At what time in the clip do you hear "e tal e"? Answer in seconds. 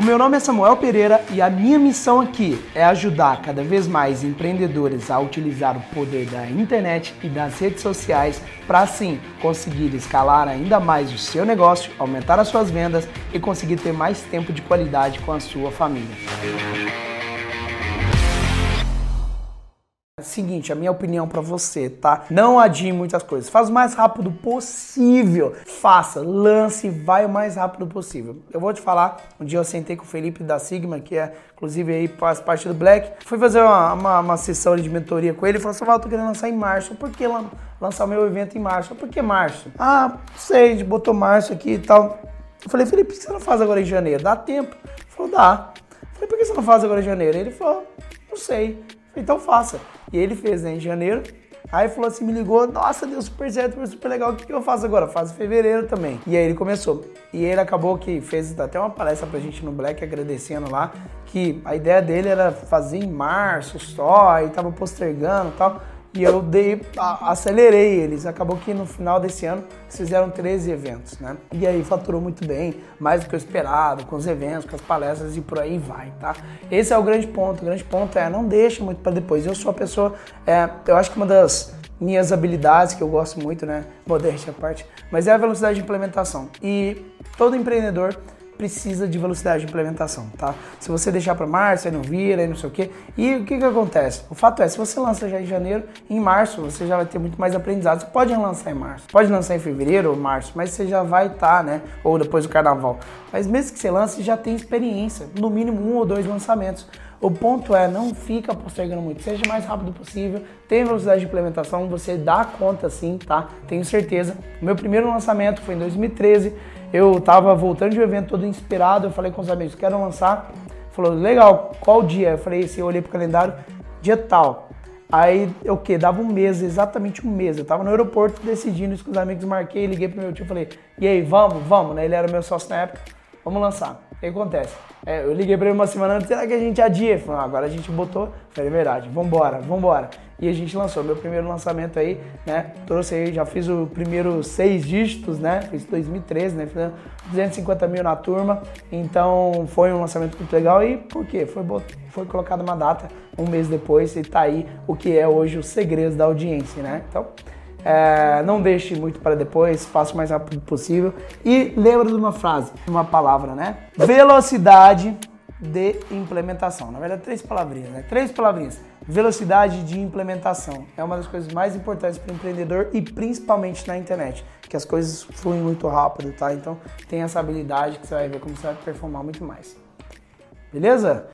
65.50-66.24